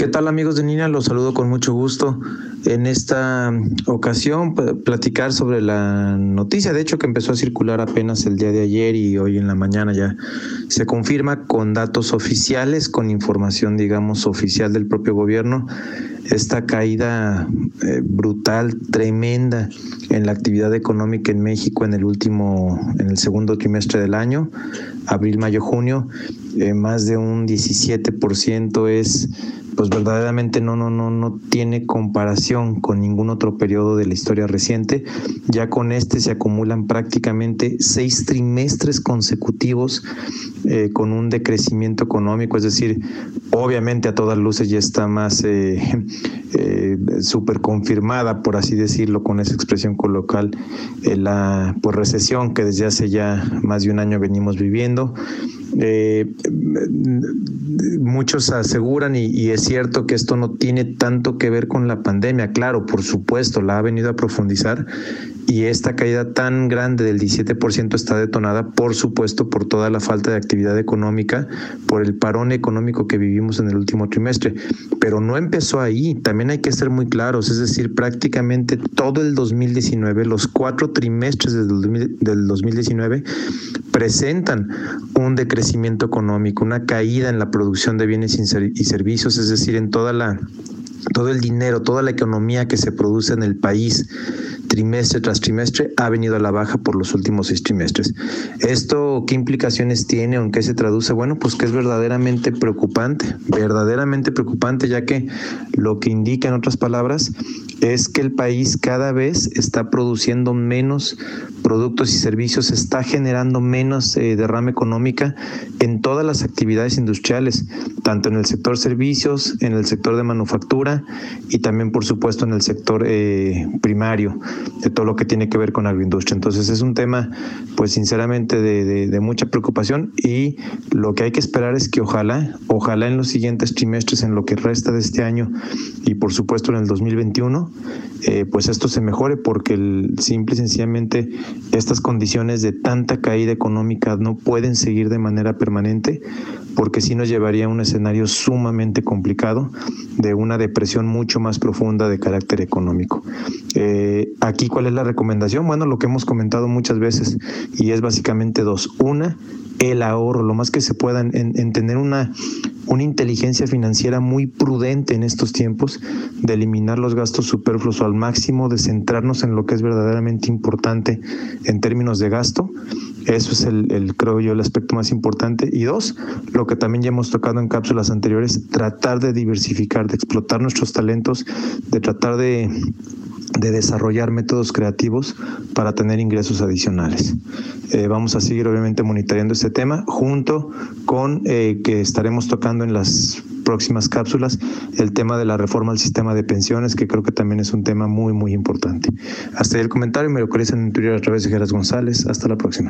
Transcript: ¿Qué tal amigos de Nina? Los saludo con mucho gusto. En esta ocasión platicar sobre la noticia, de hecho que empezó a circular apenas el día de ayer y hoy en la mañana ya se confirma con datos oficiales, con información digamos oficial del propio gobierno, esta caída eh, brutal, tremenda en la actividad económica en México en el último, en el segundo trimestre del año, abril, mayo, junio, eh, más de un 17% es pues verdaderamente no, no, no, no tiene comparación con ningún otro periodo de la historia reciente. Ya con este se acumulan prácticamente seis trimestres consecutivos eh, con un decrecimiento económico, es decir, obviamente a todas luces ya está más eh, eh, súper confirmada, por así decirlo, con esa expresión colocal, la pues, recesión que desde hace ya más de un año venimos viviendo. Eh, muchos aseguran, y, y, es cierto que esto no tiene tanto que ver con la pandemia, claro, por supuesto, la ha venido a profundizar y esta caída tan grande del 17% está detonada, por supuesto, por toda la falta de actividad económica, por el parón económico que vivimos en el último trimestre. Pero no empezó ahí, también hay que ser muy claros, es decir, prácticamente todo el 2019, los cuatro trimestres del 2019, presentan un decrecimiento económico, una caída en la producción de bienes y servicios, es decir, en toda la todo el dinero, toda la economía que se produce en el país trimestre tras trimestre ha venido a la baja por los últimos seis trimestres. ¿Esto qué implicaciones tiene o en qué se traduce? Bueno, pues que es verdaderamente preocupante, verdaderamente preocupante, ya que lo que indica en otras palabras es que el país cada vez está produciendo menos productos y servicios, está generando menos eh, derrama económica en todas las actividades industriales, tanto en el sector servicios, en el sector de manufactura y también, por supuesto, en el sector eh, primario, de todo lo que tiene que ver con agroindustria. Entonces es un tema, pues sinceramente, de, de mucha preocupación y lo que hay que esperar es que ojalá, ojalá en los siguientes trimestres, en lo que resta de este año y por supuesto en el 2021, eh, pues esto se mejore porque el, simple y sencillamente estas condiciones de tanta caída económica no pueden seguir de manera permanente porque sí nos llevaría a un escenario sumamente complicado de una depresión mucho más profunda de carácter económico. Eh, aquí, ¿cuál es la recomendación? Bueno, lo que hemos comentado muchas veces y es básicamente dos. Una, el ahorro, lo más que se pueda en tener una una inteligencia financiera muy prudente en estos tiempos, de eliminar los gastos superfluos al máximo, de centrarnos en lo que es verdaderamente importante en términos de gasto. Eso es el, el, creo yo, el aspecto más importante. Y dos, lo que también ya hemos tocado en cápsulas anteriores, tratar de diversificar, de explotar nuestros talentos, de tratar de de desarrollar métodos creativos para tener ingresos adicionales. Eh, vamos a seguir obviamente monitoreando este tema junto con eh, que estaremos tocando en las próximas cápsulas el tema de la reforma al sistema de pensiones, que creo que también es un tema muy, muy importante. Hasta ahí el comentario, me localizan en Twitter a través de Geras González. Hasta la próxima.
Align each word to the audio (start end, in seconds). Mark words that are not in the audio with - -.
¿Qué 0.00 0.08
tal 0.08 0.28
amigos 0.28 0.56
de 0.56 0.62
Nina? 0.62 0.88
Los 0.88 1.04
saludo 1.04 1.34
con 1.34 1.50
mucho 1.50 1.74
gusto. 1.74 2.18
En 2.64 2.86
esta 2.86 3.52
ocasión 3.84 4.54
platicar 4.54 5.30
sobre 5.30 5.60
la 5.60 6.16
noticia, 6.16 6.72
de 6.72 6.80
hecho 6.80 6.98
que 6.98 7.04
empezó 7.04 7.32
a 7.32 7.36
circular 7.36 7.82
apenas 7.82 8.24
el 8.24 8.36
día 8.38 8.50
de 8.50 8.62
ayer 8.62 8.96
y 8.96 9.18
hoy 9.18 9.36
en 9.36 9.46
la 9.46 9.54
mañana 9.54 9.92
ya 9.92 10.16
se 10.68 10.86
confirma 10.86 11.44
con 11.44 11.74
datos 11.74 12.14
oficiales, 12.14 12.88
con 12.88 13.10
información 13.10 13.76
digamos 13.76 14.26
oficial 14.26 14.72
del 14.72 14.86
propio 14.86 15.14
gobierno, 15.14 15.66
esta 16.30 16.64
caída 16.64 17.46
eh, 17.82 18.00
brutal, 18.02 18.78
tremenda 18.90 19.68
en 20.08 20.24
la 20.24 20.32
actividad 20.32 20.74
económica 20.74 21.30
en 21.30 21.42
México 21.42 21.84
en 21.84 21.92
el 21.92 22.06
último, 22.06 22.94
en 22.98 23.10
el 23.10 23.18
segundo 23.18 23.58
trimestre 23.58 24.00
del 24.00 24.14
año, 24.14 24.50
abril, 25.06 25.38
mayo, 25.38 25.60
junio, 25.60 26.08
eh, 26.56 26.72
más 26.72 27.06
de 27.06 27.16
un 27.16 27.46
17% 27.46 28.88
es 28.88 29.28
pues 29.80 29.88
verdaderamente 29.88 30.60
no, 30.60 30.76
no, 30.76 30.90
no, 30.90 31.10
no 31.10 31.40
tiene 31.48 31.86
comparación 31.86 32.82
con 32.82 33.00
ningún 33.00 33.30
otro 33.30 33.56
periodo 33.56 33.96
de 33.96 34.04
la 34.04 34.12
historia 34.12 34.46
reciente. 34.46 35.04
Ya 35.48 35.70
con 35.70 35.90
este 35.90 36.20
se 36.20 36.32
acumulan 36.32 36.86
prácticamente 36.86 37.78
seis 37.78 38.26
trimestres 38.26 39.00
consecutivos 39.00 40.04
eh, 40.66 40.90
con 40.92 41.14
un 41.14 41.30
decrecimiento 41.30 42.04
económico, 42.04 42.58
es 42.58 42.64
decir, 42.64 43.00
obviamente 43.52 44.10
a 44.10 44.14
todas 44.14 44.36
luces 44.36 44.68
ya 44.68 44.78
está 44.78 45.06
más 45.06 45.42
eh, 45.44 45.80
eh, 46.52 46.98
súper 47.22 47.62
confirmada, 47.62 48.42
por 48.42 48.56
así 48.56 48.76
decirlo, 48.76 49.22
con 49.22 49.40
esa 49.40 49.54
expresión 49.54 49.96
colocal, 49.96 50.50
la 51.02 51.74
pues, 51.80 51.96
recesión 51.96 52.52
que 52.52 52.64
desde 52.64 52.84
hace 52.84 53.08
ya 53.08 53.42
más 53.62 53.84
de 53.84 53.90
un 53.92 53.98
año 53.98 54.20
venimos 54.20 54.58
viviendo. 54.58 55.14
Eh, 55.78 56.26
muchos 58.00 58.50
aseguran, 58.50 59.14
y, 59.16 59.26
y, 59.26 59.50
es 59.50 59.69
cierto 59.70 60.04
que 60.04 60.16
esto 60.16 60.34
no 60.34 60.50
tiene 60.50 60.84
tanto 60.84 61.38
que 61.38 61.48
ver 61.48 61.68
con 61.68 61.86
la 61.86 62.02
pandemia, 62.02 62.50
claro, 62.50 62.86
por 62.86 63.04
supuesto, 63.04 63.62
la 63.62 63.78
ha 63.78 63.82
venido 63.82 64.10
a 64.10 64.16
profundizar 64.16 64.84
y 65.50 65.64
esta 65.64 65.96
caída 65.96 66.32
tan 66.32 66.68
grande 66.68 67.02
del 67.02 67.18
17% 67.18 67.96
está 67.96 68.16
detonada, 68.16 68.70
por 68.70 68.94
supuesto, 68.94 69.50
por 69.50 69.64
toda 69.64 69.90
la 69.90 69.98
falta 69.98 70.30
de 70.30 70.36
actividad 70.36 70.78
económica, 70.78 71.48
por 71.88 72.04
el 72.04 72.14
parón 72.14 72.52
económico 72.52 73.08
que 73.08 73.18
vivimos 73.18 73.58
en 73.58 73.68
el 73.68 73.74
último 73.74 74.08
trimestre. 74.08 74.54
Pero 75.00 75.20
no 75.20 75.36
empezó 75.36 75.80
ahí, 75.80 76.14
también 76.14 76.50
hay 76.50 76.58
que 76.58 76.70
ser 76.70 76.88
muy 76.88 77.08
claros, 77.08 77.50
es 77.50 77.58
decir, 77.58 77.96
prácticamente 77.96 78.76
todo 78.76 79.22
el 79.22 79.34
2019, 79.34 80.24
los 80.24 80.46
cuatro 80.46 80.90
trimestres 80.90 81.52
del 81.54 82.46
2019, 82.46 83.24
presentan 83.90 84.68
un 85.16 85.34
decrecimiento 85.34 86.06
económico, 86.06 86.64
una 86.64 86.86
caída 86.86 87.28
en 87.28 87.40
la 87.40 87.50
producción 87.50 87.98
de 87.98 88.06
bienes 88.06 88.38
y 88.38 88.84
servicios, 88.84 89.36
es 89.36 89.48
decir, 89.48 89.74
en 89.74 89.90
toda 89.90 90.12
la 90.12 90.38
todo 91.14 91.30
el 91.30 91.40
dinero, 91.40 91.80
toda 91.82 92.02
la 92.02 92.10
economía 92.10 92.68
que 92.68 92.76
se 92.76 92.92
produce 92.92 93.32
en 93.32 93.42
el 93.42 93.56
país 93.56 94.06
trimestre 94.70 95.20
tras 95.20 95.40
trimestre 95.40 95.92
ha 95.96 96.08
venido 96.08 96.36
a 96.36 96.38
la 96.38 96.52
baja 96.52 96.78
por 96.78 96.94
los 96.94 97.12
últimos 97.12 97.48
seis 97.48 97.62
trimestres. 97.62 98.14
¿Esto 98.60 99.24
qué 99.26 99.34
implicaciones 99.34 100.06
tiene 100.06 100.38
o 100.38 100.44
en 100.44 100.52
qué 100.52 100.62
se 100.62 100.74
traduce? 100.74 101.12
Bueno, 101.12 101.38
pues 101.38 101.56
que 101.56 101.66
es 101.66 101.72
verdaderamente 101.72 102.52
preocupante, 102.52 103.34
verdaderamente 103.48 104.30
preocupante, 104.30 104.88
ya 104.88 105.04
que 105.04 105.26
lo 105.72 105.98
que 105.98 106.10
indica 106.10 106.48
en 106.48 106.54
otras 106.54 106.76
palabras 106.76 107.32
es 107.80 108.08
que 108.08 108.20
el 108.20 108.30
país 108.30 108.76
cada 108.76 109.10
vez 109.10 109.50
está 109.56 109.90
produciendo 109.90 110.54
menos 110.54 111.18
productos 111.62 112.14
y 112.14 112.18
servicios, 112.18 112.70
está 112.70 113.02
generando 113.02 113.60
menos 113.60 114.16
eh, 114.16 114.36
derrama 114.36 114.70
económica 114.70 115.34
en 115.80 116.00
todas 116.00 116.24
las 116.24 116.42
actividades 116.42 116.98
industriales, 116.98 117.66
tanto 118.02 118.28
en 118.28 118.36
el 118.36 118.46
sector 118.46 118.78
servicios, 118.78 119.56
en 119.60 119.72
el 119.72 119.86
sector 119.86 120.16
de 120.16 120.22
manufactura 120.22 121.04
y 121.48 121.58
también, 121.58 121.92
por 121.92 122.04
supuesto, 122.04 122.44
en 122.44 122.52
el 122.52 122.62
sector 122.62 123.04
eh, 123.06 123.66
primario, 123.80 124.38
de 124.82 124.90
todo 124.90 125.06
lo 125.06 125.16
que 125.16 125.24
tiene 125.24 125.48
que 125.48 125.58
ver 125.58 125.72
con 125.72 125.86
agroindustria. 125.86 126.34
Entonces 126.34 126.68
es 126.68 126.80
un 126.80 126.94
tema, 126.94 127.30
pues 127.76 127.92
sinceramente, 127.92 128.60
de, 128.60 129.06
de 129.08 129.20
mucha 129.20 129.46
preocupación 129.46 130.12
y 130.16 130.56
lo 130.90 131.14
que 131.14 131.24
hay 131.24 131.32
que 131.32 131.40
esperar 131.40 131.74
es 131.74 131.88
que 131.88 132.00
ojalá, 132.00 132.56
ojalá 132.66 133.06
en 133.06 133.16
los 133.16 133.28
siguientes 133.28 133.74
trimestres, 133.74 134.22
en 134.22 134.34
lo 134.34 134.44
que 134.44 134.56
resta 134.56 134.92
de 134.92 135.00
este 135.00 135.22
año 135.22 135.50
y 136.04 136.14
por 136.14 136.32
supuesto 136.32 136.72
en 136.72 136.78
el 136.78 136.86
2021, 136.86 137.70
eh, 138.26 138.44
pues 138.44 138.68
esto 138.68 138.88
se 138.88 139.00
mejore 139.00 139.36
porque 139.36 139.74
el, 139.74 140.14
simple 140.18 140.54
y 140.54 140.58
sencillamente 140.58 141.30
estas 141.72 142.00
condiciones 142.00 142.62
de 142.62 142.72
tanta 142.72 143.20
caída 143.20 143.52
económica 143.52 144.16
no 144.16 144.36
pueden 144.36 144.74
seguir 144.76 145.08
de 145.08 145.18
manera 145.18 145.56
permanente 145.58 146.20
porque 146.74 147.00
sí 147.00 147.14
nos 147.14 147.28
llevaría 147.28 147.66
a 147.66 147.68
un 147.68 147.80
escenario 147.80 148.26
sumamente 148.26 149.02
complicado 149.02 149.70
de 150.16 150.34
una 150.34 150.58
depresión 150.58 151.06
mucho 151.06 151.40
más 151.40 151.58
profunda 151.58 152.08
de 152.08 152.18
carácter 152.18 152.60
económico. 152.60 153.22
Eh, 153.74 154.32
aquí, 154.40 154.68
¿cuál 154.68 154.86
es 154.86 154.92
la 154.92 155.04
recomendación? 155.04 155.66
Bueno, 155.66 155.86
lo 155.86 155.98
que 155.98 156.06
hemos 156.06 156.24
comentado 156.24 156.68
muchas 156.68 156.98
veces 156.98 157.38
y 157.74 157.90
es 157.90 158.00
básicamente 158.00 158.62
dos. 158.62 158.88
Una, 158.98 159.36
el 159.78 160.02
ahorro, 160.02 160.42
lo 160.42 160.54
más 160.54 160.70
que 160.70 160.80
se 160.80 160.94
pueda 160.94 161.20
en 161.20 161.72
tener 161.72 161.96
una 161.96 162.32
una 162.86 163.02
inteligencia 163.02 163.66
financiera 163.66 164.20
muy 164.20 164.46
prudente 164.46 165.14
en 165.14 165.22
estos 165.22 165.52
tiempos, 165.52 166.00
de 166.42 166.54
eliminar 166.54 166.98
los 166.98 167.14
gastos 167.14 167.46
superfluos 167.46 168.00
al 168.00 168.14
máximo, 168.14 168.68
de 168.68 168.78
centrarnos 168.78 169.42
en 169.42 169.54
lo 169.54 169.66
que 169.66 169.74
es 169.74 169.82
verdaderamente 169.82 170.48
importante 170.48 171.20
en 171.64 171.80
términos 171.80 172.18
de 172.18 172.28
gasto. 172.28 172.70
Eso 173.26 173.52
es 173.52 173.64
el, 173.64 173.92
el, 173.92 174.16
creo 174.16 174.40
yo, 174.40 174.52
el 174.52 174.60
aspecto 174.60 174.94
más 174.94 175.10
importante. 175.10 175.68
Y 175.70 175.84
dos, 175.84 176.16
lo 176.52 176.66
que 176.66 176.76
también 176.76 177.02
ya 177.02 177.08
hemos 177.08 177.30
tocado 177.30 177.60
en 177.60 177.68
cápsulas 177.68 178.10
anteriores, 178.10 178.68
tratar 178.68 179.20
de 179.20 179.32
diversificar, 179.32 180.06
de 180.06 180.14
explotar 180.14 180.60
nuestros 180.60 180.92
talentos, 180.92 181.44
de 181.90 182.00
tratar 182.00 182.36
de 182.36 182.70
de 183.58 183.70
desarrollar 183.70 184.30
métodos 184.30 184.72
creativos 184.72 185.36
para 185.74 185.94
tener 185.94 186.20
ingresos 186.20 186.60
adicionales. 186.62 187.34
Eh, 187.92 188.06
vamos 188.06 188.36
a 188.36 188.40
seguir 188.40 188.68
obviamente 188.68 189.02
monitoreando 189.02 189.52
este 189.52 189.70
tema 189.70 190.04
junto 190.06 190.70
con 191.04 191.42
eh, 191.44 191.80
que 191.82 192.00
estaremos 192.00 192.48
tocando 192.48 192.84
en 192.84 192.92
las 192.92 193.42
próximas 193.64 194.08
cápsulas 194.08 194.58
el 194.98 195.12
tema 195.12 195.38
de 195.38 195.44
la 195.44 195.56
reforma 195.56 195.92
al 195.92 195.98
sistema 195.98 196.34
de 196.34 196.42
pensiones, 196.42 196.96
que 196.96 197.06
creo 197.06 197.22
que 197.22 197.32
también 197.32 197.60
es 197.60 197.72
un 197.72 197.84
tema 197.84 198.08
muy, 198.08 198.32
muy 198.32 198.52
importante. 198.52 199.10
Hasta 199.54 199.76
ahí 199.76 199.82
el 199.82 199.88
comentario, 199.88 200.30
me 200.30 200.40
localizan 200.40 200.80
en 200.80 200.92
Twitter 200.92 201.14
a 201.14 201.20
través 201.20 201.44
de 201.44 201.50
Geras 201.50 201.72
González. 201.72 202.26
Hasta 202.26 202.48
la 202.48 202.56
próxima. 202.56 202.88